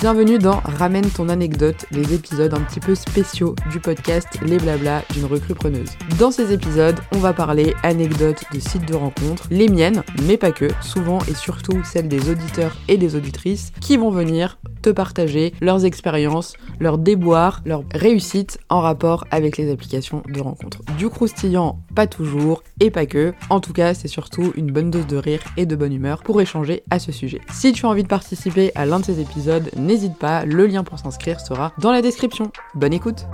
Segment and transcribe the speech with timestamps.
[0.00, 5.02] Bienvenue dans Ramène ton anecdote, les épisodes un petit peu spéciaux du podcast Les Blabla
[5.12, 5.90] d'une recrue preneuse.
[6.20, 10.52] Dans ces épisodes, on va parler anecdotes de sites de rencontres, les miennes, mais pas
[10.52, 15.52] que, souvent et surtout celles des auditeurs et des auditrices qui vont venir te partager
[15.60, 20.82] leurs expériences, leurs déboires, leurs réussites en rapport avec les applications de rencontres.
[20.96, 23.34] Du croustillant, pas toujours, et pas que.
[23.50, 26.40] En tout cas, c'est surtout une bonne dose de rire et de bonne humeur pour
[26.40, 27.40] échanger à ce sujet.
[27.50, 30.84] Si tu as envie de participer à l'un de ces épisodes, n'hésite pas, le lien
[30.84, 32.50] pour s'inscrire sera dans la description.
[32.74, 33.26] Bonne écoute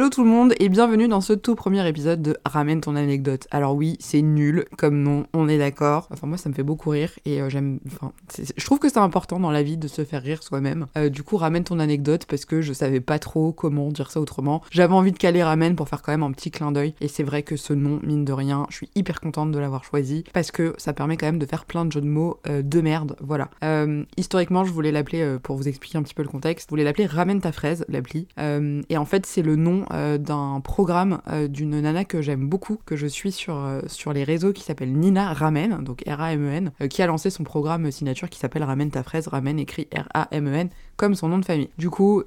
[0.00, 3.46] Hello tout le monde et bienvenue dans ce tout premier épisode de Ramène ton anecdote.
[3.50, 6.08] Alors oui, c'est nul comme nom, on est d'accord.
[6.10, 7.80] Enfin moi ça me fait beaucoup rire et euh, j'aime...
[7.86, 8.10] Enfin,
[8.56, 10.86] je trouve que c'est important dans la vie de se faire rire soi-même.
[10.96, 14.22] Euh, du coup ramène ton anecdote parce que je savais pas trop comment dire ça
[14.22, 14.62] autrement.
[14.70, 17.22] J'avais envie de caler ramène pour faire quand même un petit clin d'œil et c'est
[17.22, 20.50] vrai que ce nom, mine de rien, je suis hyper contente de l'avoir choisi parce
[20.50, 23.16] que ça permet quand même de faire plein de jeux de mots euh, de merde.
[23.20, 23.50] Voilà.
[24.16, 27.04] historiquement je voulais l'appeler, pour vous expliquer un petit peu le contexte, je voulais l'appeler
[27.04, 28.28] Ramène ta fraise, l'appli.
[28.38, 29.84] et en fait c'est le nom
[30.18, 34.24] d'un programme euh, d'une nana que j'aime beaucoup, que je suis sur, euh, sur les
[34.24, 38.62] réseaux qui s'appelle Nina Ramen, donc R-A-M-E-N, qui a lancé son programme signature qui s'appelle
[38.62, 40.68] Ramène ta fraise, Ramen écrit R-A-M-E-N,
[41.00, 41.70] comme son nom de famille.
[41.78, 42.22] Du coup,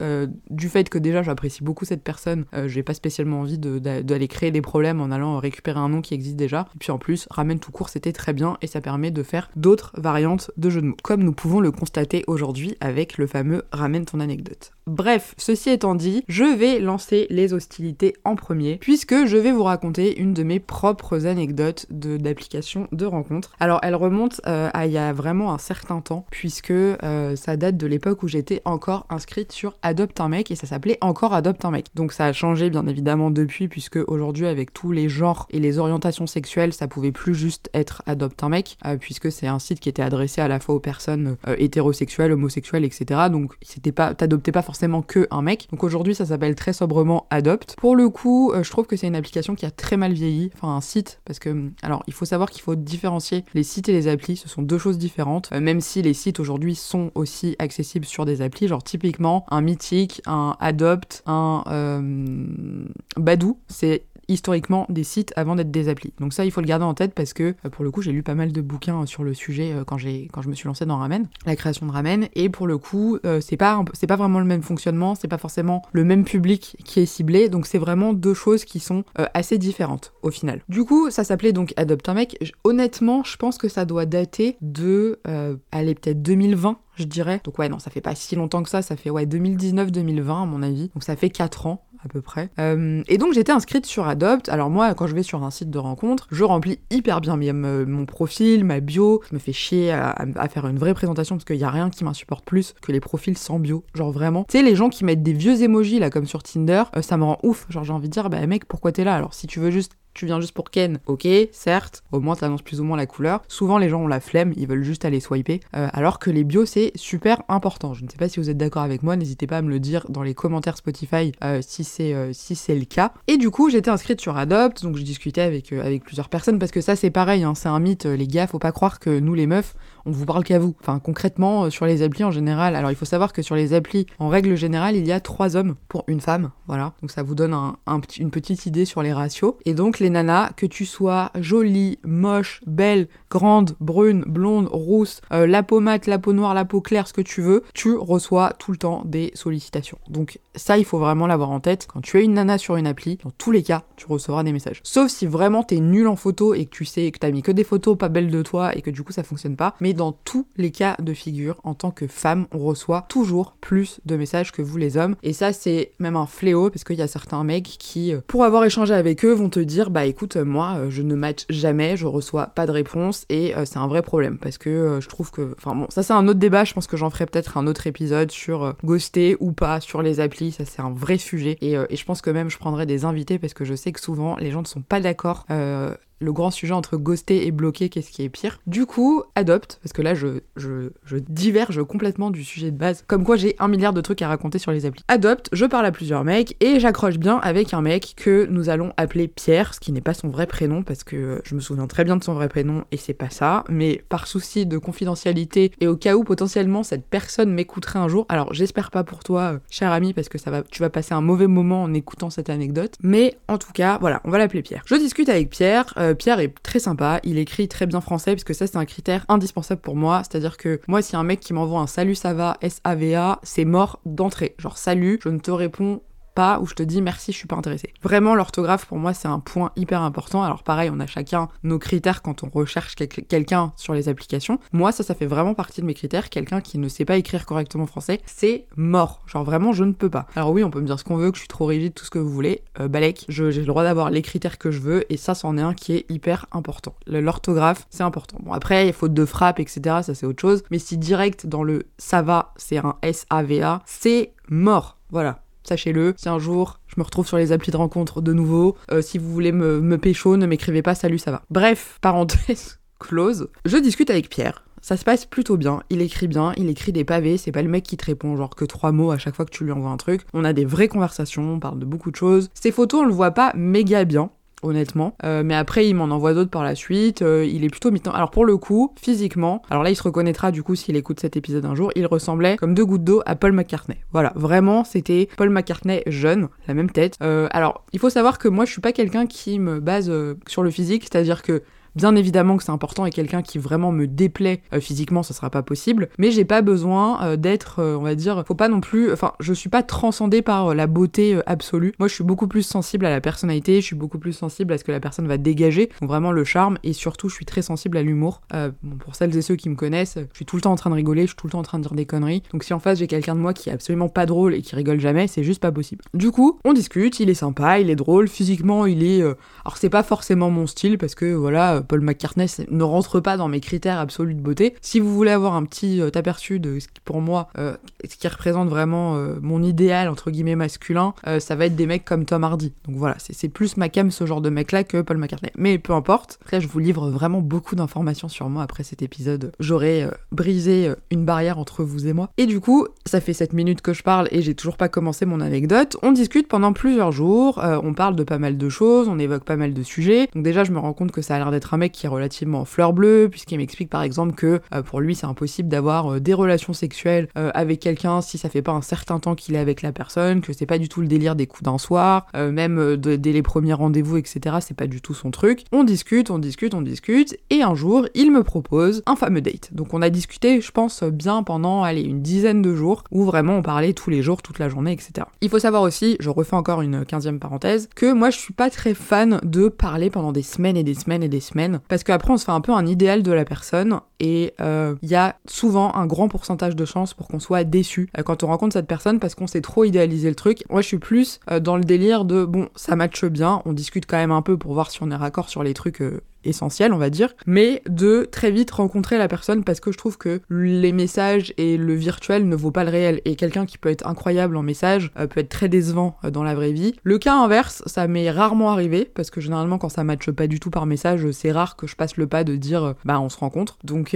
[0.50, 4.62] du fait que déjà j'apprécie beaucoup cette personne, j'ai pas spécialement envie d'aller créer des
[4.62, 6.68] problèmes en allant récupérer un nom qui existe déjà.
[6.76, 9.52] Et puis en plus, Ramen tout court c'était très bien et ça permet de faire
[9.56, 13.64] d'autres variantes de jeux de mots, comme nous pouvons le constater aujourd'hui avec le fameux
[13.72, 14.72] Ramène ton anecdote.
[14.86, 19.64] Bref, ceci étant dit, je vais lancer les hostilités en premier, puisque je vais vous
[19.64, 23.54] raconter une de mes propres anecdotes d'application de, rencontre.
[23.60, 27.56] Alors elle remonte euh, à il y a vraiment un certain temps, puisque euh, ça
[27.56, 31.34] date de l'époque où j'étais encore inscrite sur Adopte un mec, et ça s'appelait encore
[31.34, 31.88] Adopte un mec.
[31.96, 35.80] Donc ça a changé bien évidemment depuis, puisque aujourd'hui avec tous les genres et les
[35.80, 39.80] orientations sexuelles, ça pouvait plus juste être Adopte un mec, euh, puisque c'est un site
[39.80, 43.22] qui était adressé à la fois aux personnes hétérosexuelles, homosexuelles, etc.
[43.32, 45.68] Donc c'était pas, t'adoptais pas forcément que un mec.
[45.72, 47.76] Donc aujourd'hui, ça s'appelle très sobrement Adopt.
[47.78, 50.52] Pour le coup, euh, je trouve que c'est une application qui a très mal vieilli,
[50.56, 53.90] enfin un site, parce que, hum, alors, il faut savoir qu'il faut différencier les sites
[53.90, 57.12] et les applis, ce sont deux choses différentes, euh, même si les sites aujourd'hui sont
[57.16, 62.86] aussi accessibles sur des applis, genre typiquement un Mythic, un Adopt, un euh,
[63.18, 66.14] Badou, c'est historiquement des sites avant d'être des applis.
[66.20, 68.12] Donc ça, il faut le garder en tête parce que euh, pour le coup, j'ai
[68.12, 70.86] lu pas mal de bouquins euh, sur le sujet euh, quand je me suis lancée
[70.86, 74.40] dans Ramen, la création de Ramen, et pour le coup, c'est pas c'est pas vraiment
[74.40, 78.14] le même fonctionnement, c'est pas forcément le même public qui est ciblé, donc c'est vraiment
[78.14, 79.04] deux choses qui sont
[79.34, 80.62] assez différentes au final.
[80.70, 82.54] Du coup, ça s'appelait donc Adopte un mec.
[82.64, 85.20] Honnêtement, je pense que ça doit dater de,
[85.72, 87.42] allez peut-être 2020 je dirais.
[87.44, 90.46] Donc ouais, non, ça fait pas si longtemps que ça, ça fait ouais 2019-2020 à
[90.46, 90.90] mon avis.
[90.90, 92.50] Donc ça fait 4 ans à peu près.
[92.60, 94.50] Euh, et donc j'étais inscrite sur Adopt.
[94.50, 98.06] Alors moi, quand je vais sur un site de rencontre, je remplis hyper bien mon
[98.06, 99.22] profil, ma bio.
[99.30, 102.04] Je me fais chier à, faire une vraie présentation parce qu'il y a rien qui
[102.04, 103.84] m'insupporte plus que les profils sans bio.
[103.94, 104.46] Genre vraiment.
[104.50, 107.18] Tu sais, les gens qui mettent des vieux emojis là comme sur Tinder, euh, ça
[107.18, 107.66] me rend ouf.
[107.70, 109.16] Genre j'ai envie de dire, bah mec, pourquoi t'es là?
[109.16, 112.62] Alors si tu veux juste tu viens juste pour Ken, ok, certes, au moins t'annonces
[112.62, 113.42] plus ou moins la couleur.
[113.48, 116.44] Souvent les gens ont la flemme, ils veulent juste aller swiper, euh, alors que les
[116.44, 117.94] bios c'est super important.
[117.94, 119.80] Je ne sais pas si vous êtes d'accord avec moi, n'hésitez pas à me le
[119.80, 123.14] dire dans les commentaires Spotify euh, si c'est euh, si c'est le cas.
[123.28, 126.82] Et du coup j'étais inscrite sur Adopt, donc discutais avec avec plusieurs personnes parce que
[126.82, 129.48] ça c'est pareil, hein, c'est un mythe, les gars, faut pas croire que nous les
[129.48, 129.76] meufs
[130.06, 130.76] on vous parle qu'à vous.
[130.82, 133.74] Enfin, concrètement, euh, sur les applis en général, alors il faut savoir que sur les
[133.74, 136.52] applis, en règle générale, il y a trois hommes pour une femme.
[136.68, 136.94] Voilà.
[137.02, 137.78] Donc ça vous donne un,
[138.18, 139.56] une petite idée sur les ratios.
[139.66, 145.48] Et donc, les nanas, que tu sois jolie, moche, belle, grande, brune, blonde, rousse, euh,
[145.48, 148.54] la peau mate, la peau noire, la peau claire, ce que tu veux, tu reçois
[148.60, 149.98] tout le temps des sollicitations.
[150.10, 151.88] Donc, ça, il faut vraiment l'avoir en tête.
[151.92, 154.52] Quand tu es une nana sur une appli, dans tous les cas, tu recevras des
[154.52, 154.82] messages.
[154.84, 157.52] Sauf si vraiment t'es nul en photo et que tu sais que t'as mis que
[157.52, 159.76] des photos pas belles de toi et que du coup ça fonctionne pas.
[159.80, 164.00] Mais dans tous les cas de figure, en tant que femme, on reçoit toujours plus
[164.06, 165.16] de messages que vous les hommes.
[165.24, 168.44] Et ça, c'est même un fléau parce qu'il y a certains mecs qui, euh, pour
[168.44, 171.98] avoir échangé avec eux, vont te dire bah écoute, moi, euh, je ne match jamais,
[171.98, 175.32] je reçois pas de réponse et euh, c'est un vrai problème parce que je trouve
[175.32, 176.64] que, enfin bon, ça c'est un autre débat.
[176.64, 180.20] Je pense que j'en ferai peut-être un autre épisode sur ghoster ou pas sur les
[180.20, 180.43] applis.
[180.52, 181.58] Ça c'est un vrai sujet.
[181.62, 184.00] Et, et, je pense que même je prendrai des invités parce que je sais que
[184.00, 185.46] souvent les gens ne sont pas d'accord
[186.24, 188.60] le grand sujet entre ghoster et bloquer, qu'est-ce qui est pire.
[188.66, 190.90] Du coup, adopte, parce que là je, je,
[191.30, 194.60] diverge complètement du sujet de base, comme quoi j'ai un milliard de trucs à raconter
[194.60, 195.04] sur les applis.
[195.08, 198.94] Adopte, je parle à plusieurs mecs et j'accroche bien avec un mec que nous allons
[198.98, 202.04] appeler Pierre, ce qui n'est pas son vrai prénom parce que je me souviens très
[202.04, 205.88] bien de son vrai prénom et c'est pas ça, mais par souci de confidentialité et
[205.88, 209.92] au cas où potentiellement cette personne m'écouterait un jour, alors j'espère pas pour toi, cher
[209.92, 212.96] ami, parce que ça va, tu vas passer un mauvais moment en écoutant cette anecdote,
[213.02, 214.84] mais en tout cas, voilà, on va l'appeler Pierre.
[214.86, 218.44] Je discute avec Pierre, euh, Pierre est très sympa, il écrit très bien français, parce
[218.44, 220.24] que ça c'est un critère indispensable pour moi.
[220.24, 224.00] C'est-à-dire que moi, si un mec qui m'envoie un salut ça va, S-A-V-A, c'est mort
[224.06, 224.56] d'entrée.
[224.58, 226.02] Genre salut, je ne te réponds
[226.36, 227.94] pas où je te dis merci, je suis pas intéressée.
[228.02, 230.44] Vraiment, l'orthographe pour moi c'est un point hyper important.
[230.44, 234.60] Alors pareil, on a chacun nos critères quand on recherche quelqu'un sur les applications.
[234.72, 236.30] Moi, ça, ça fait vraiment partie de mes critères.
[236.30, 239.22] Quelqu'un qui ne sait pas écrire correctement français, c'est mort.
[239.28, 240.28] Genre vraiment, je ne peux pas.
[240.36, 242.06] Alors oui, on peut me dire ce qu'on veut, que je suis trop rigide, tout
[242.06, 242.64] ce que vous voulez.
[242.80, 245.62] Euh, Balek, j'ai le droit d'avoir les critères que je veux et ça, c'en est
[245.62, 246.96] un qui est hyper important.
[247.08, 248.38] L'orthographe, c'est important.
[248.44, 249.82] Bon après, il faute de frappe, etc.
[250.04, 250.64] Ça c'est autre chose.
[250.72, 254.98] Mais si direct dans le ça va, c'est un S-A-V-A, c'est mort.
[255.10, 256.14] Voilà, sachez-le.
[256.18, 259.18] Si un jour je me retrouve sur les applis de rencontre de nouveau, euh, si
[259.18, 261.42] vous voulez me, me pécho, ne m'écrivez pas salut, ça va.
[261.50, 263.50] Bref, parenthèse close.
[263.66, 264.64] Je discute avec Pierre.
[264.82, 267.70] Ça se passe plutôt bien, il écrit bien, il écrit des pavés, c'est pas le
[267.70, 269.90] mec qui te répond genre que trois mots à chaque fois que tu lui envoies
[269.90, 270.24] un truc.
[270.34, 272.50] On a des vraies conversations, on parle de beaucoup de choses.
[272.54, 274.30] Ses photos, on le voit pas méga bien,
[274.64, 275.16] honnêtement.
[275.24, 277.22] Euh, mais après, il m'en envoie d'autres par la suite.
[277.22, 280.52] Euh, il est plutôt mi Alors pour le coup, physiquement, alors là, il se reconnaîtra
[280.52, 283.36] du coup s'il écoute cet épisode un jour, il ressemblait comme deux gouttes d'eau à
[283.36, 283.98] Paul McCartney.
[284.12, 287.18] Voilà, vraiment, c'était Paul McCartney jeune, la même tête.
[287.22, 290.12] Euh, alors, il faut savoir que moi, je suis pas quelqu'un qui me base
[290.48, 291.64] sur le physique, c'est-à-dire que
[291.96, 295.50] Bien évidemment que c'est important et quelqu'un qui vraiment me déplaît euh, physiquement, ce sera
[295.50, 296.10] pas possible.
[296.18, 299.12] Mais j'ai pas besoin euh, d'être, euh, on va dire, faut pas non plus.
[299.12, 301.94] Enfin, je suis pas transcendée par la beauté absolue.
[302.00, 304.78] Moi, je suis beaucoup plus sensible à la personnalité, je suis beaucoup plus sensible à
[304.80, 306.78] ce que la personne va dégager, donc vraiment le charme.
[306.84, 308.42] Et surtout, je suis très sensible à l'humour.
[308.52, 310.90] bon, pour celles et ceux qui me connaissent, je suis tout le temps en train
[310.90, 312.42] de rigoler, je suis tout le temps en train de dire des conneries.
[312.52, 314.76] Donc si en face j'ai quelqu'un de moi qui est absolument pas drôle et qui
[314.76, 316.04] rigole jamais, c'est juste pas possible.
[316.14, 319.22] Du coup, on discute, il est sympa, il est drôle, physiquement, il est.
[319.22, 323.48] Alors c'est pas forcément mon style parce que voilà Paul McCartney ne rentre pas dans
[323.48, 324.76] mes critères absolus de beauté.
[324.82, 327.76] Si vous voulez avoir un petit euh, aperçu de ce qui, pour moi, euh,
[328.24, 332.44] représente vraiment euh, mon idéal, entre guillemets, masculin, ça va être des mecs comme Tom
[332.44, 332.74] Hardy.
[332.88, 335.52] Donc voilà, c'est plus ma cam ce genre de mec-là que Paul McCartney.
[335.58, 336.40] Mais peu importe.
[336.52, 339.52] Là, je vous livre vraiment beaucoup d'informations sur moi après cet épisode.
[339.60, 342.30] J'aurais brisé une barrière entre vous et moi.
[342.38, 345.26] Et du coup, ça fait 7 minutes que je parle et j'ai toujours pas commencé
[345.26, 345.98] mon anecdote.
[346.02, 349.58] On discute pendant plusieurs jours, on parle de pas mal de choses, on évoque pas
[349.58, 350.28] mal de sujets.
[350.34, 352.10] Donc déjà, je me rends compte que ça a l'air d'être un mec qui est
[352.10, 356.20] relativement fleur bleue, puisqu'il m'explique par exemple que euh, pour lui c'est impossible d'avoir euh,
[356.20, 359.60] des relations sexuelles euh, avec quelqu'un si ça fait pas un certain temps qu'il est
[359.60, 362.98] avec la personne, que c'est pas du tout le délire des coups d'un soir, même
[362.98, 364.58] dès les premiers rendez-vous, etc.
[364.60, 365.64] C'est pas du tout son truc.
[365.72, 369.74] On discute, on discute, on discute, et un jour il me propose un fameux date.
[369.74, 373.58] Donc on a discuté, je pense, bien pendant, allez, une dizaine de jours, où vraiment
[373.58, 375.28] on parlait tous les jours, toute la journée, etc.
[375.42, 378.70] Il faut savoir aussi, je refais encore une quinzième parenthèse, que moi je suis pas
[378.70, 382.32] très fan de parler pendant des semaines et des semaines et des semaines, parce qu'après
[382.32, 385.36] on se fait un peu un idéal de la personne et il euh, y a
[385.46, 388.88] souvent un grand pourcentage de chances pour qu'on soit déçu euh, quand on rencontre cette
[388.88, 390.64] personne parce qu'on s'est trop idéalisé le truc.
[390.70, 394.06] Moi je suis plus euh, dans le délire de bon ça matche bien, on discute
[394.06, 396.04] quand même un peu pour voir si on est raccord sur les trucs
[396.44, 400.18] essentiel, on va dire, mais de très vite rencontrer la personne parce que je trouve
[400.18, 403.22] que les messages et le virtuel ne vaut pas le réel.
[403.26, 406.44] Et quelqu'un qui peut être incroyable en message euh, peut être très décevant euh, dans
[406.44, 406.96] la vraie vie.
[407.04, 410.60] Le cas inverse, ça m'est rarement arrivé parce que généralement quand ça matche pas du
[410.60, 413.30] tout par message, c'est rare que je passe le pas de dire euh, bah on
[413.30, 413.78] se rencontre.
[413.84, 414.16] Donc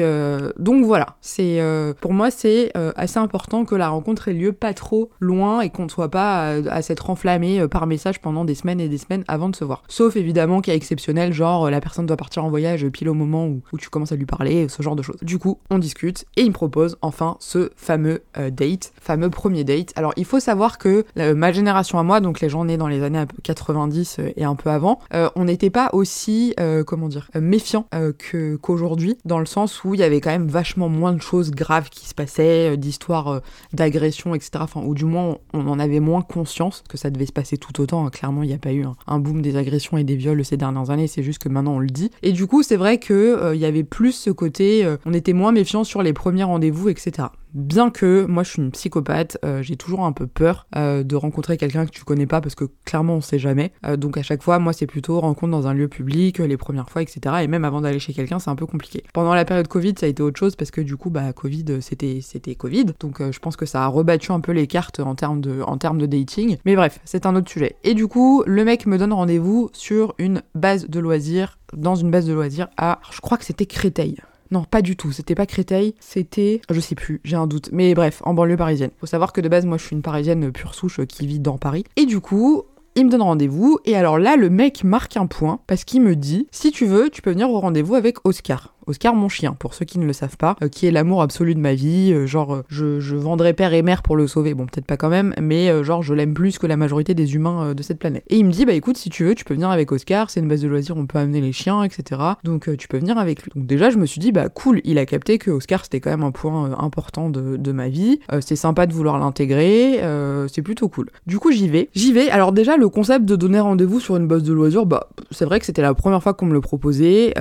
[0.57, 1.59] donc voilà, c'est
[2.01, 5.85] pour moi c'est assez important que la rencontre ait lieu pas trop loin et qu'on
[5.85, 9.50] ne soit pas à, s'être enflammé par message pendant des semaines et des semaines avant
[9.50, 9.84] de se voir.
[9.88, 13.62] Sauf évidemment cas exceptionnel, genre la personne doit partir en voyage pile au moment où,
[13.77, 15.17] tu commences à lui parler, ce genre de choses.
[15.21, 19.63] Du coup, on discute et il me propose enfin ce fameux euh, date, fameux premier
[19.63, 19.93] date.
[19.95, 23.03] Alors, il faut savoir que ma génération à moi, donc les gens nés dans les
[23.03, 26.55] années 90 euh, et un peu avant, euh, on n'était pas aussi,
[26.86, 27.86] comment dire, méfiants
[28.17, 31.51] que qu'aujourd'hui, dans le sens où il y avait quand même vachement moins de choses
[31.51, 33.41] graves qui se passaient, d'histoires
[33.74, 34.51] d'agression, etc.
[34.62, 37.79] Enfin, ou du moins, on en avait moins conscience que ça devait se passer tout
[37.81, 38.09] autant.
[38.09, 40.89] Clairement, il n'y a pas eu un boom des agressions et des viols ces dernières
[40.89, 42.07] années, c'est juste que maintenant on le dit.
[42.24, 45.34] Et du coup, c'est vrai que euh, y avait plus ce côté, euh, on était
[45.34, 47.30] moins méfiant sur les premiers rendez-vous, etc.
[47.58, 51.58] Bien que moi je suis une psychopathe, euh, j'ai toujours un peu peur de rencontrer
[51.58, 53.72] quelqu'un que tu connais pas parce que clairement on sait jamais.
[53.98, 57.02] donc à chaque fois, moi c'est plutôt rencontre dans un lieu public, les premières fois,
[57.02, 57.38] etc.
[57.42, 59.04] Et même avant d'aller chez quelqu'un, c'est un peu compliqué.
[59.14, 61.82] Pendant la période Covid, ça a été autre chose parce que du coup, bah Covid,
[61.82, 62.86] c'était c'était Covid.
[63.00, 65.78] Donc je pense que ça a rebattu un peu les cartes en termes de en
[65.78, 66.58] termes de dating.
[66.66, 67.76] Mais bref, c'est un autre sujet.
[67.84, 72.12] Et du coup, le mec me donne rendez-vous sur une base de loisirs dans une
[72.12, 74.18] base de loisirs à, je crois que c'était Créteil.
[74.51, 77.94] Non, pas du tout, c'était pas Créteil, c'était, je sais plus, j'ai un doute, mais
[77.94, 78.92] bref, en banlieue parisienne.
[79.00, 81.58] Faut savoir que de base, moi je suis une parisienne pure souche qui vit dans
[81.58, 81.84] Paris.
[81.96, 82.63] Et du coup,
[82.96, 86.16] il me donne rendez-vous, et alors là, le mec marque un point, parce qu'il me
[86.16, 88.74] dit, si tu veux, tu peux venir au rendez-vous avec Oscar.
[88.88, 91.53] Oscar, mon chien, pour ceux qui ne le savent pas, euh, qui est l'amour absolu
[91.56, 92.12] de ma vie.
[92.13, 94.53] euh, genre, euh, je, je vendrais père et mère pour le sauver.
[94.53, 97.74] Bon, peut-être pas quand même, mais genre, je l'aime plus que la majorité des humains
[97.74, 98.24] de cette planète.
[98.29, 100.39] Et il me dit, bah écoute, si tu veux, tu peux venir avec Oscar, c'est
[100.39, 102.22] une base de loisirs, on peut amener les chiens, etc.
[102.44, 103.51] Donc, tu peux venir avec lui.
[103.56, 106.10] Donc, déjà, je me suis dit, bah cool, il a capté que Oscar, c'était quand
[106.10, 108.20] même un point important de, de ma vie.
[108.41, 110.00] C'est sympa de vouloir l'intégrer,
[110.48, 111.10] c'est plutôt cool.
[111.25, 111.89] Du coup, j'y vais.
[111.94, 112.29] J'y vais.
[112.29, 115.60] Alors, déjà, le concept de donner rendez-vous sur une base de loisirs, bah, c'est vrai
[115.60, 117.34] que c'était la première fois qu'on me le proposait.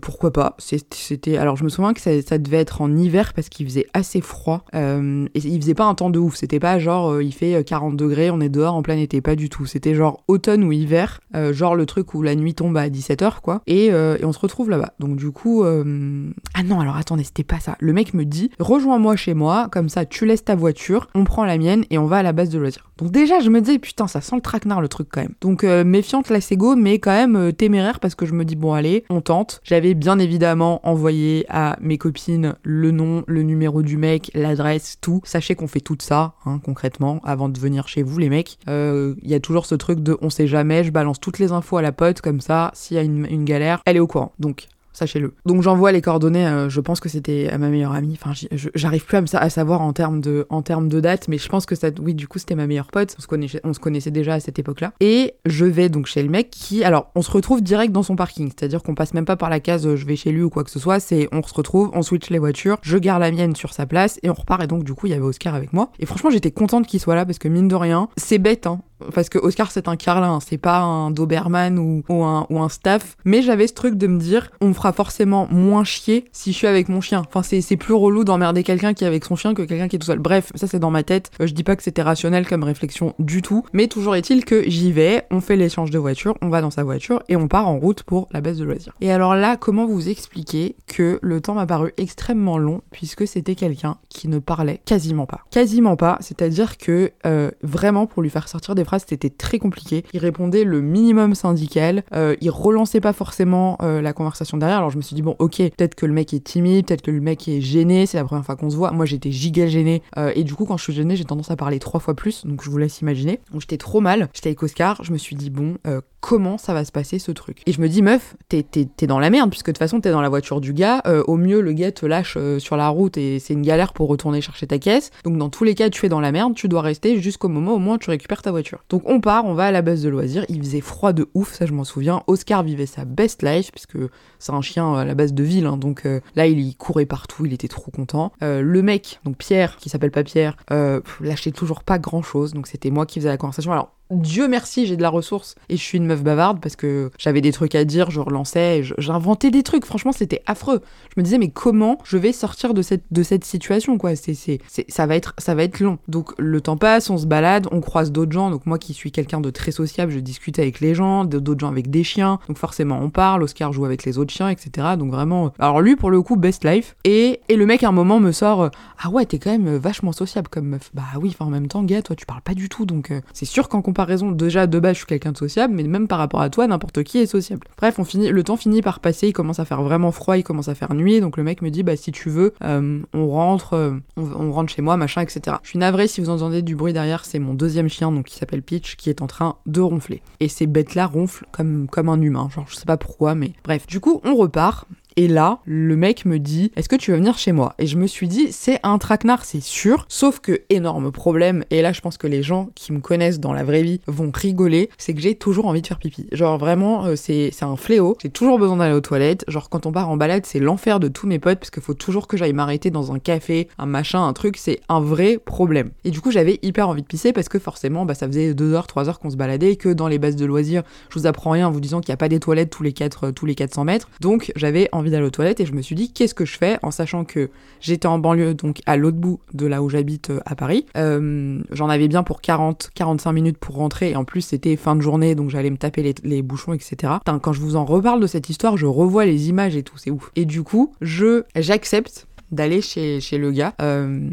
[0.00, 0.54] pourquoi pas
[0.90, 1.36] C'était.
[1.36, 4.64] Alors, je me souviens que ça, devait être en hiver parce qu'il faisait assez froid.
[4.74, 6.36] euh, et il faisait pas un temps de ouf.
[6.36, 9.20] C'était pas genre, euh, il fait euh, 40 degrés, on est dehors en plein été.
[9.20, 9.66] Pas du tout.
[9.66, 11.20] C'était genre automne ou hiver.
[11.34, 13.62] euh, genre le truc où la nuit tombe à 17h, quoi.
[13.66, 14.92] Et, euh, on se retrouve là-bas.
[15.00, 15.64] Donc, du coup.
[15.64, 17.76] euh, Ah non, alors attendez, c'était pas ça.
[17.80, 21.44] Le mec me dit Rejoins-moi chez moi, comme ça, tu laisses ta voiture, on prend
[21.44, 22.90] la mienne et on va à la base de loisirs.
[22.98, 25.34] Donc, déjà, je me dis Putain, ça sent le traquenard le truc quand même.
[25.40, 28.56] Donc, euh, méfiante la Sego, mais quand même euh, téméraire parce que je me dis
[28.56, 29.60] Bon, allez, on tente.
[29.64, 35.20] J'avais bien évidemment envoyé à mes copines le nom, le numéro du mec, l'adresse, tout.
[35.24, 38.58] Sachez qu'on fait tout ça, hein, concrètement, avant de venir chez vous, les mecs.
[38.68, 41.52] Euh, Il y a toujours ce truc de on sait jamais, je balance toutes les
[41.52, 44.06] infos à la pote, comme ça, s'il y a une, une galère, elle est au
[44.06, 44.32] courant.
[44.38, 45.34] Donc, Sachez-le.
[45.46, 48.18] Donc j'envoie les coordonnées, euh, je pense que c'était à ma meilleure amie.
[48.20, 48.32] Enfin,
[48.74, 51.48] j'arrive plus à, me à savoir en termes de, en termes de date, mais je
[51.48, 53.14] pense que ça, oui, du coup, c'était ma meilleure pote.
[53.18, 54.92] On se, connaissait, on se connaissait déjà à cette époque-là.
[55.00, 58.16] Et je vais donc chez le mec qui, alors, on se retrouve direct dans son
[58.16, 60.50] parking, c'est-à-dire qu'on passe même pas par la case euh, je vais chez lui ou
[60.50, 61.00] quoi que ce soit.
[61.00, 64.18] C'est on se retrouve, on switch les voitures, je garde la mienne sur sa place
[64.22, 64.62] et on repart.
[64.62, 65.90] Et donc du coup, il y avait Oscar avec moi.
[65.98, 68.80] Et franchement, j'étais contente qu'il soit là parce que mine de rien, c'est bête, hein.
[69.14, 73.16] Parce que Oscar, c'est un Carlin, c'est pas un Doberman ou, un, staff.
[73.24, 76.56] Mais j'avais ce truc de me dire, on me fera forcément moins chier si je
[76.58, 77.22] suis avec mon chien.
[77.26, 79.98] Enfin, c'est plus relou d'emmerder quelqu'un qui est avec son chien que quelqu'un qui est
[79.98, 80.20] tout seul.
[80.20, 81.30] Bref, ça c'est dans ma tête.
[81.40, 83.64] Euh, Je dis pas que c'était rationnel comme réflexion du tout.
[83.72, 86.84] Mais toujours est-il que j'y vais, on fait l'échange de voiture, on va dans sa
[86.84, 88.94] voiture et on part en route pour la base de loisirs.
[89.00, 93.54] Et alors là, comment vous expliquer que le temps m'a paru extrêmement long puisque c'était
[93.54, 95.40] quelqu'un qui ne parlait quasiment pas?
[95.50, 100.04] Quasiment pas, c'est-à-dire que euh, vraiment pour lui faire sortir des phrases, c'était très compliqué.
[100.12, 104.78] Il répondait le minimum syndical, euh, il relançait pas forcément euh, la conversation derrière.
[104.78, 107.10] Alors je me suis dit bon, ok, peut-être que le mec est timide, peut-être que
[107.10, 108.92] le mec est gêné, c'est la première fois qu'on se voit.
[108.92, 111.56] Moi j'étais giga gênée euh, et du coup quand je suis gênée, j'ai tendance à
[111.56, 113.40] parler trois fois plus, donc je vous laisse imaginer.
[113.52, 116.72] Donc j'étais trop mal, j'étais avec Oscar, je me suis dit bon, euh, comment ça
[116.72, 118.64] va se passer ce truc Et je me dis meuf, t'es,
[119.06, 121.36] dans la merde puisque de toute façon t'es dans la voiture du gars, euh, au
[121.36, 124.40] mieux le gars te lâche euh, sur la route et c'est une galère pour retourner
[124.40, 125.10] chercher ta caisse.
[125.24, 127.72] Donc dans tous les cas tu es dans la merde, tu dois rester jusqu'au moment
[127.72, 128.84] où au moins tu récupères ta voiture.
[128.88, 131.54] Donc on part, on va à la base de loisirs, il faisait froid de ouf,
[131.54, 132.22] ça je m'en souviens.
[132.28, 133.98] Oscar vivait sa best life puisque
[134.38, 137.46] c'est un chien à la base de ville, hein, donc euh, là il courait partout,
[137.46, 138.32] il était trop content.
[138.42, 142.52] Euh, le mec, donc Pierre, qui s'appelle pas Pierre, euh, lâchait toujours pas grand chose,
[142.52, 143.72] donc c'était moi qui faisais la conversation.
[143.72, 147.10] Alors Dieu merci, j'ai de la ressource et je suis une meuf bavarde parce que
[147.18, 149.84] j'avais des trucs à dire, je relançais, j'inventais des trucs.
[149.84, 150.82] Franchement, c'était affreux.
[151.14, 154.14] Je me disais mais comment je vais sortir de cette de cette situation quoi?
[154.16, 155.98] C'est c'est ça va être ça va être long.
[156.08, 158.50] Donc le temps passe, on se balade, on croise d'autres gens.
[158.50, 161.68] Donc moi qui suis quelqu'un de très sociable, je discute avec les gens, d'autres gens
[161.70, 162.38] avec des chiens.
[162.48, 163.42] Donc forcément on parle.
[163.42, 164.88] Oscar joue avec les autres chiens, etc.
[164.98, 165.46] Donc vraiment.
[165.46, 168.20] euh, Alors lui pour le coup best life et et le mec à un moment
[168.20, 168.68] me sort euh,
[169.02, 170.90] ah ouais t'es quand même euh, vachement sociable comme meuf.
[170.92, 173.46] Bah oui, enfin en même temps gars toi tu parles pas du tout donc c'est
[173.46, 174.01] sûr qu'en comparaison
[174.32, 177.02] déjà de base je suis quelqu'un de sociable mais même par rapport à toi n'importe
[177.02, 177.66] qui est sociable.
[177.78, 180.42] Bref on finit le temps finit par passer, il commence à faire vraiment froid, il
[180.42, 183.28] commence à faire nuit donc le mec me dit bah si tu veux euh, on
[183.28, 185.56] rentre euh, on, rentre chez moi machin etc.
[185.62, 188.36] Je suis navrée si vous entendez du bruit derrière c'est mon deuxième chien donc qui
[188.36, 192.08] s'appelle Peach qui est en train de ronfler et ces bêtes là ronflent comme comme
[192.08, 195.58] un humain genre je sais pas pourquoi mais bref du coup on repart et là,
[195.64, 197.74] le mec me dit Est-ce que tu veux venir chez moi?
[197.78, 200.06] Et je me suis dit C'est un traquenard, c'est sûr.
[200.08, 203.52] Sauf que, énorme problème, et là je pense que les gens qui me connaissent dans
[203.52, 206.26] la vraie vie vont rigoler, c'est que j'ai toujours envie de faire pipi.
[206.32, 208.16] Genre vraiment, euh, c'est un fléau.
[208.22, 209.44] J'ai toujours besoin d'aller aux toilettes.
[209.48, 211.94] Genre quand on part en balade, c'est l'enfer de tous mes potes parce qu'il faut
[211.94, 214.56] toujours que j'aille m'arrêter dans un café, un machin, un truc.
[214.56, 215.90] C'est un vrai problème.
[216.04, 218.72] Et du coup, j'avais hyper envie de pisser parce que forcément, bah, ça faisait 2
[218.72, 221.26] heures, 3 heures qu'on se baladait et que dans les bases de loisirs, je vous
[221.26, 223.46] apprends rien en vous disant qu'il n'y a pas des toilettes tous les 4, tous
[223.46, 224.08] les 400 mètres.
[224.20, 226.90] Donc j'avais envie d'aller aux et je me suis dit qu'est-ce que je fais en
[226.90, 230.54] sachant que j'étais en banlieue, donc à l'autre bout de là où j'habite euh, à
[230.54, 230.86] Paris.
[230.96, 235.00] Euh, J'en avais bien pour 40-45 minutes pour rentrer et en plus c'était fin de
[235.00, 237.14] journée donc j'allais me taper les, bouchons, etc.
[237.24, 240.10] Quand je vous en reparle de cette histoire, je revois les images et tout, c'est
[240.10, 240.30] ouf.
[240.36, 244.28] Et du coup, je j'accepte d'aller chez, le gars euh,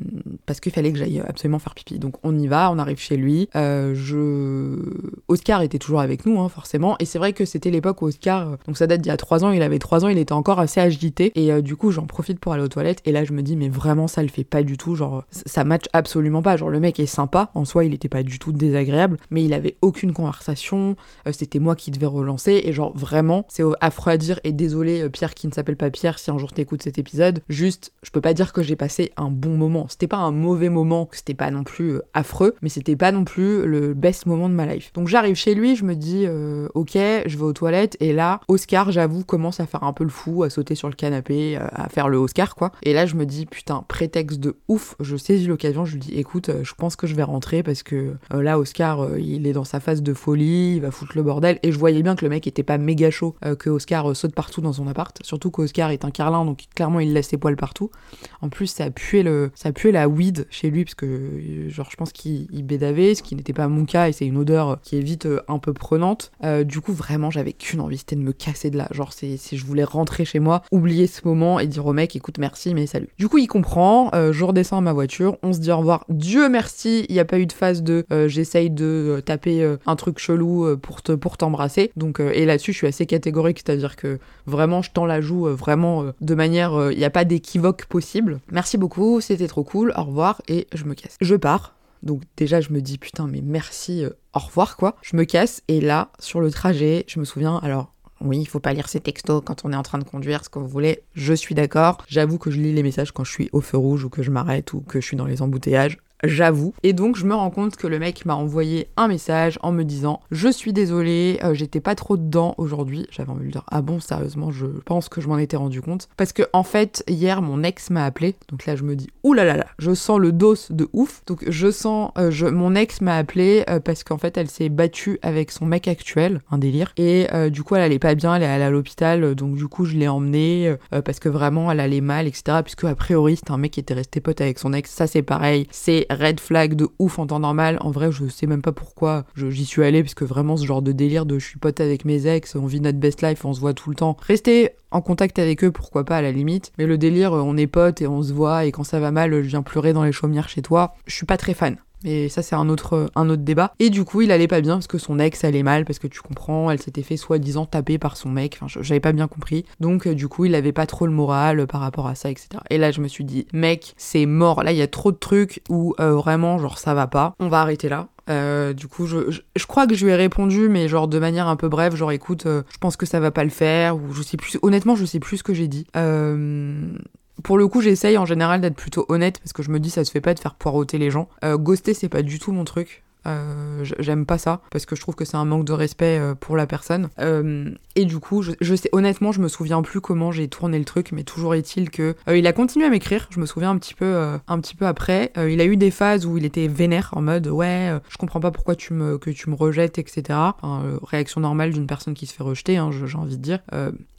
[0.46, 2.00] parce qu'il fallait que j'aille absolument faire pipi.
[2.00, 3.50] Donc on y va, on arrive chez lui.
[3.56, 4.78] Euh, je...
[5.30, 6.98] Oscar était toujours avec nous, hein, forcément.
[7.00, 9.46] Et c'est vrai que c'était l'époque où Oscar, donc ça date d'il y a trois
[9.46, 11.32] ans, il avait trois ans, il était encore assez agité.
[11.36, 13.02] Et du coup, j'en profite pour aller aux toilettes.
[13.06, 14.96] Et là, je me dis, mais vraiment, ça le fait pas du tout.
[14.96, 16.58] Genre, ça match absolument pas.
[16.58, 17.52] Genre, le mec est sympa.
[17.56, 19.18] En soi, il était pas du tout désagréable.
[19.32, 20.98] Mais il avait aucune conversation.
[21.32, 22.62] c'était moi qui devais relancer.
[22.66, 24.40] Et genre, vraiment, c'est affreux à dire.
[24.44, 27.42] Et désolé, Pierre qui ne s'appelle pas Pierre, si un jour t'écoutes cet épisode.
[27.48, 29.88] Juste, peux pas dire que j'ai passé un bon moment.
[29.90, 33.24] C'était pas un mauvais moment, c'était pas non plus euh, affreux, mais c'était pas non
[33.24, 34.92] plus le best moment de ma life.
[34.94, 38.40] Donc j'arrive chez lui, je me dis, euh, ok, je vais aux toilettes, et là,
[38.48, 41.68] Oscar, j'avoue, commence à faire un peu le fou, à sauter sur le canapé, euh,
[41.72, 42.72] à faire le Oscar, quoi.
[42.84, 46.14] Et là, je me dis, putain, prétexte de ouf, je saisis l'occasion, je lui dis,
[46.16, 49.80] écoute, je pense que je vais rentrer parce que là, Oscar, il est dans sa
[49.80, 52.48] phase de folie, il va foutre le bordel, et je voyais bien que le mec
[52.48, 56.12] était pas méga chaud, que Oscar saute partout dans son appart, surtout qu'Oscar est un
[56.12, 57.92] carlin, donc clairement, il laisse ses poils partout.
[58.42, 62.12] En plus, ça puait, le, ça la weed chez lui, parce que, genre, je pense
[62.12, 65.26] qu'il bédavait, ce qui n'était pas mon cas, et c'est une odeur qui est vite
[65.26, 66.32] euh, un peu prenante.
[66.44, 68.88] Euh, du coup, vraiment, j'avais qu'une envie, c'était de me casser de là.
[68.92, 72.38] Genre, si je voulais rentrer chez moi, oublier ce moment et dire au mec, écoute,
[72.38, 73.10] merci, mais salut.
[73.18, 76.06] Du coup, il comprend, euh, je redescends à ma voiture, on se dit au revoir.
[76.10, 80.20] Dieu merci, il n'y a pas eu de phase de j'essaye de taper un truc
[80.20, 81.92] chelou pour te pour t'embrasser.
[81.96, 86.06] Donc, et là-dessus, je suis assez catégorique, c'est-à-dire que vraiment, je tends la joue vraiment
[86.22, 88.40] de manière, il n'y a pas d'équivoque possible.
[88.52, 91.18] Merci beaucoup, c'était trop cool, au revoir, et je me casse.
[91.20, 91.76] Je pars.
[92.02, 94.96] Donc déjà je me dis putain mais merci, euh, au revoir quoi.
[95.02, 98.60] Je me casse et là sur le trajet je me souviens alors oui, il faut
[98.60, 101.04] pas lire ces textos quand on est en train de conduire, ce que vous voulez.
[101.14, 102.04] Je suis d'accord.
[102.08, 104.32] J'avoue que je lis les messages quand je suis au feu rouge ou que je
[104.32, 106.74] m'arrête ou que je suis dans les embouteillages j'avoue.
[106.84, 109.84] Et donc je me rends compte que le mec m'a envoyé un message en me
[109.84, 113.08] disant je suis désolé, euh, j'étais pas trop dedans aujourd'hui.
[113.12, 115.82] J'avais envie de lui dire ah bon sérieusement je pense que je m'en étais rendu
[115.82, 116.10] compte.
[116.18, 118.36] Parce que en fait hier mon ex m'a appelé.
[118.50, 121.22] Donc là je me dis ouh là là là je sens le dos de ouf.
[121.26, 124.70] Donc je sens euh, je mon ex m'a appelé euh, parce qu'en fait elle s'est
[124.70, 126.94] battue avec son mec actuel un délire.
[126.98, 129.36] Et du coup elle allait pas bien elle est allée à l'hôpital.
[129.36, 132.96] Donc du coup je l'ai emmenée parce que vraiment elle allait mal etc puisque a
[132.96, 134.92] priori c'était un mec qui était resté pote avec son ex.
[134.92, 135.68] Ça c'est pareil.
[135.72, 137.78] C'est red flag de ouf en temps normal.
[137.82, 140.92] En vrai, je sais même pas pourquoi j'y suis allée, puisque vraiment ce genre de
[140.92, 143.60] délire de je suis pote avec mes ex, on vit notre best life, on se
[143.60, 144.18] voit tout le temps.
[144.22, 146.72] Rester en contact avec eux, pourquoi pas à la limite.
[146.78, 149.32] Mais le délire, on est potes et on se voit, et quand ça va mal,
[149.32, 150.96] je viens pleurer dans les chaumières chez toi.
[151.06, 151.78] Je suis pas très fan.
[152.04, 153.74] Mais ça, c'est un autre, un autre débat.
[153.80, 156.08] Et du coup, il allait pas bien parce que son ex allait mal, parce que
[156.08, 158.58] tu comprends, elle s'était fait soi-disant taper par son mec.
[158.62, 159.66] Enfin, j'avais pas bien compris.
[159.80, 162.50] Donc, euh, du coup, il avait pas trop le moral par rapport à ça, etc.
[162.70, 164.64] Et là, je me suis dit, mec, c'est mort.
[164.64, 167.34] Là, il y a trop de trucs où euh, vraiment, genre, ça va pas.
[167.40, 168.08] On va arrêter là.
[168.30, 171.48] Euh, du coup, je, je, crois que je lui ai répondu, mais genre de manière
[171.48, 174.22] un peu brève, genre écoute, je pense que ça va pas le faire, ou je
[174.22, 174.60] sais plus.
[174.62, 175.88] Honnêtement, je sais plus ce que j'ai dit.
[175.96, 176.92] Euh,
[177.44, 180.06] pour le coup, j'essaye en général d'être plutôt honnête parce que je me dis ça
[180.06, 181.30] se fait pas de faire poireauter les gens.
[181.44, 183.04] Euh, ghoster, c'est pas du tout mon truc.
[183.28, 186.36] Euh, j'aime pas ça parce que je trouve que c'est un manque de respect euh,
[186.36, 187.10] pour la personne.
[187.20, 190.86] Euh, et du coup, je, sais honnêtement, je me souviens plus comment j'ai tourné le
[190.86, 193.28] truc, mais toujours est-il que il a continué à m'écrire.
[193.30, 195.32] Je me souviens un petit peu, un petit peu après.
[195.36, 198.52] il a eu des phases où il était vénère en mode ouais, je comprends pas
[198.52, 200.40] pourquoi tu me que tu me rejettes, etc.
[201.04, 203.60] réaction normale d'une personne qui se fait rejeter, hein, j'ai envie de dire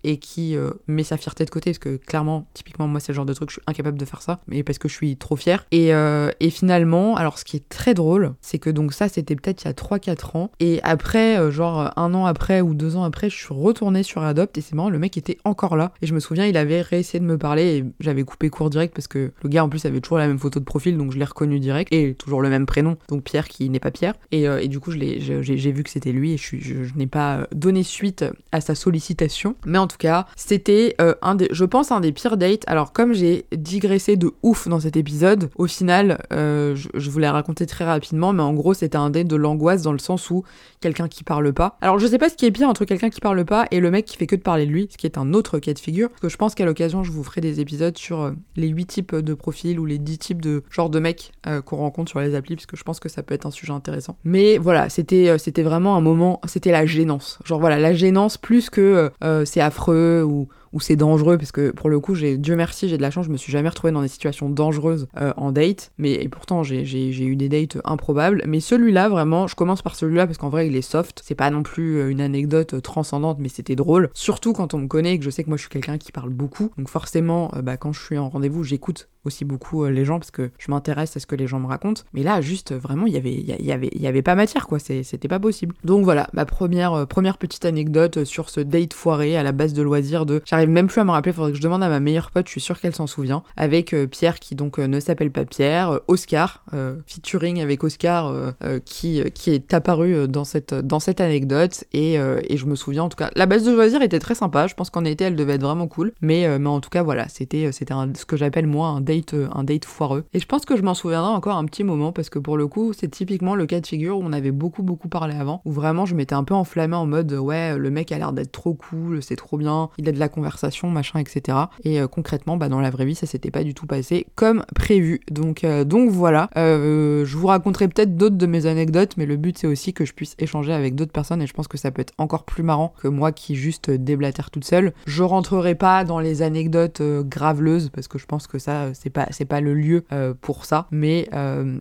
[0.03, 3.27] et qui met sa fierté de côté parce que clairement typiquement moi c'est le genre
[3.27, 5.67] de truc je suis incapable de faire ça mais parce que je suis trop fière
[5.73, 9.65] et, et finalement alors ce qui est très drôle c'est que donc ça, c'était peut-être
[9.65, 10.51] il y a 3-4 ans.
[10.61, 14.23] Et après, euh, genre un an après ou deux ans après, je suis retournée sur
[14.23, 15.93] Adopt et c'est marrant, le mec était encore là.
[16.03, 18.95] Et je me souviens, il avait réessayé de me parler et j'avais coupé court direct
[18.95, 21.19] parce que le gars en plus avait toujours la même photo de profil, donc je
[21.19, 21.93] l'ai reconnu direct.
[21.93, 24.15] Et toujours le même prénom, donc Pierre qui n'est pas Pierre.
[24.33, 28.25] Et, euh, du coup, j'ai vu que c'était lui et je, n'ai pas donné suite
[28.53, 29.57] à sa sollicitation.
[29.67, 32.63] Mais en tout cas, c'était euh, un des, je pense, un des pires dates.
[32.67, 37.29] Alors, comme j'ai digressé de ouf dans cet épisode, au final, je, je vous l'ai
[37.29, 40.45] raconté très rapidement, mais en gros, c'était un date de l'angoisse dans le sens où
[40.81, 41.77] quelqu'un qui parle pas.
[41.81, 43.91] Alors je sais pas ce qui est pire entre quelqu'un qui parle pas et le
[43.91, 45.79] mec qui fait que de parler de lui, ce qui est un autre cas de
[45.79, 46.09] figure.
[46.09, 48.87] Parce que je pense qu'à l'occasion je vous ferai des épisodes sur euh, les 8
[48.87, 52.21] types de profils ou les 10 types de genre de mecs euh, qu'on rencontre sur
[52.21, 54.17] les applis parce que je pense que ça peut être un sujet intéressant.
[54.25, 57.39] Mais voilà, c'était euh, c'était vraiment un moment, c'était la gênance.
[57.45, 59.11] Genre voilà, la gênance plus que
[59.45, 62.97] c'est affreux ou où c'est dangereux parce que pour le coup j'ai Dieu merci j'ai
[62.97, 65.93] de la chance je me suis jamais retrouvée dans des situations dangereuses euh, en date.
[65.99, 68.43] Mais et pourtant j'ai eu des dates improbables.
[68.47, 71.23] Mais celui-là vraiment je commence par celui-là parce qu'en vrai il est soft.
[71.25, 74.11] C'est pas non plus euh, une anecdote euh, transcendante mais c'était drôle.
[74.15, 76.13] Surtout quand on me connaît et que je sais que moi je suis quelqu'un qui
[76.13, 76.71] parle beaucoup.
[76.79, 80.51] Donc forcément bah, quand je suis en rendez-vous j'écoute aussi beaucoup les gens parce que
[80.59, 82.03] je m'intéresse à ce que les gens me racontent.
[82.13, 84.79] Mais là, juste vraiment, il y avait, y avait, y avait pas matière quoi.
[84.79, 85.75] C'était pas possible.
[85.85, 89.83] Donc voilà, ma première, première petite anecdote sur ce date foiré à la base de
[89.83, 90.43] loisirs de.
[90.45, 92.53] J'arrive même plus à me rappeler, faudrait que je demande à ma meilleure pote, je
[92.53, 93.43] suis sûre qu'elle s'en souvient.
[93.57, 96.65] Avec Pierre qui donc ne s'appelle pas Pierre, Oscar,
[97.07, 98.55] featuring avec Oscar
[98.85, 101.85] qui, qui est apparu dans cette, dans cette anecdote.
[101.93, 104.67] Et, et je me souviens en tout cas, la base de loisirs était très sympa.
[104.67, 106.13] Je pense qu'en été, elle devait être vraiment cool.
[106.21, 109.65] Mais, mais en tout cas, voilà, c'était c'était ce que j'appelle moi un date, un
[109.65, 110.25] date foireux.
[110.33, 112.67] Et je pense que je m'en souviendrai encore un petit moment parce que pour le
[112.67, 115.73] coup, c'est typiquement le cas de figure où on avait beaucoup beaucoup parlé avant, où
[115.73, 118.75] vraiment je m'étais un peu enflammée en mode ouais, le mec a l'air d'être trop
[118.75, 121.59] cool, c'est trop bien, il a de la conversation, machin, etc.
[121.85, 124.65] Et euh, concrètement, bah dans la vraie vie, ça s'était pas du tout passé comme
[124.75, 125.21] prévu.
[125.31, 129.37] Donc euh, donc voilà, euh, je vous raconterai peut-être d'autres de mes anecdotes, mais le
[129.37, 131.91] but c'est aussi que je puisse échanger avec d'autres personnes et je pense que ça
[131.91, 134.93] peut être encore plus marrant que moi qui juste déblatère toute seule.
[135.07, 139.27] Je rentrerai pas dans les anecdotes graveleuses parce que je pense que ça c'est pas
[139.31, 140.05] c'est pas le lieu
[140.41, 141.29] pour ça, mais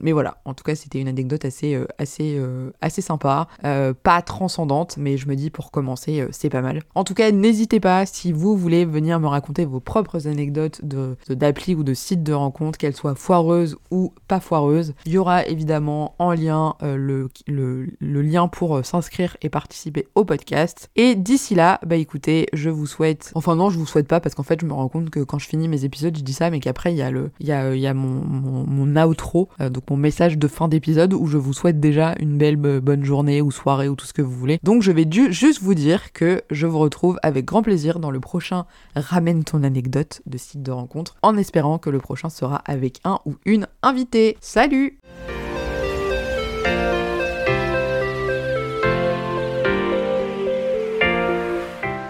[0.01, 0.37] mais voilà.
[0.45, 2.41] En tout cas, c'était une anecdote assez assez
[2.81, 6.81] assez sympa, pas transcendante, mais je me dis pour commencer, c'est pas mal.
[6.95, 11.17] En tout cas, n'hésitez pas si vous voulez venir me raconter vos propres anecdotes de
[11.29, 14.93] d'appli ou de sites de rencontres, qu'elles soient foireuses ou pas foireuses.
[15.05, 20.25] Il y aura évidemment en lien le, le, le, lien pour s'inscrire et participer au
[20.25, 20.89] podcast.
[20.95, 23.31] Et d'ici là, bah écoutez, je vous souhaite.
[23.35, 25.39] Enfin non, je vous souhaite pas parce qu'en fait, je me rends compte que quand
[25.39, 27.08] je finis mes épisodes, je dis ça, mais qu'après il y a
[27.39, 31.37] il y a, mon, mon, mon outro, donc mon message de fin d'épisode où je
[31.37, 34.59] vous souhaite déjà une belle bonne journée ou soirée ou tout ce que vous voulez.
[34.63, 38.19] Donc je vais juste vous dire que je vous retrouve avec grand plaisir dans le
[38.19, 42.99] prochain Ramène ton anecdote de site de rencontre en espérant que le prochain sera avec
[43.03, 44.37] un ou une invitée.
[44.41, 44.99] Salut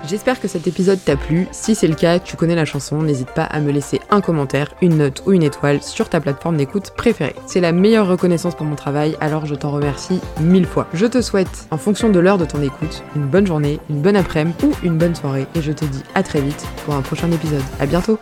[0.09, 1.47] J'espère que cet épisode t'a plu.
[1.51, 4.73] Si c'est le cas, tu connais la chanson, n'hésite pas à me laisser un commentaire,
[4.81, 7.35] une note ou une étoile sur ta plateforme d'écoute préférée.
[7.45, 10.87] C'est la meilleure reconnaissance pour mon travail, alors je t'en remercie mille fois.
[10.95, 14.15] Je te souhaite, en fonction de l'heure de ton écoute, une bonne journée, une bonne
[14.15, 17.31] après-midi ou une bonne soirée et je te dis à très vite pour un prochain
[17.31, 17.61] épisode.
[17.79, 18.17] À bientôt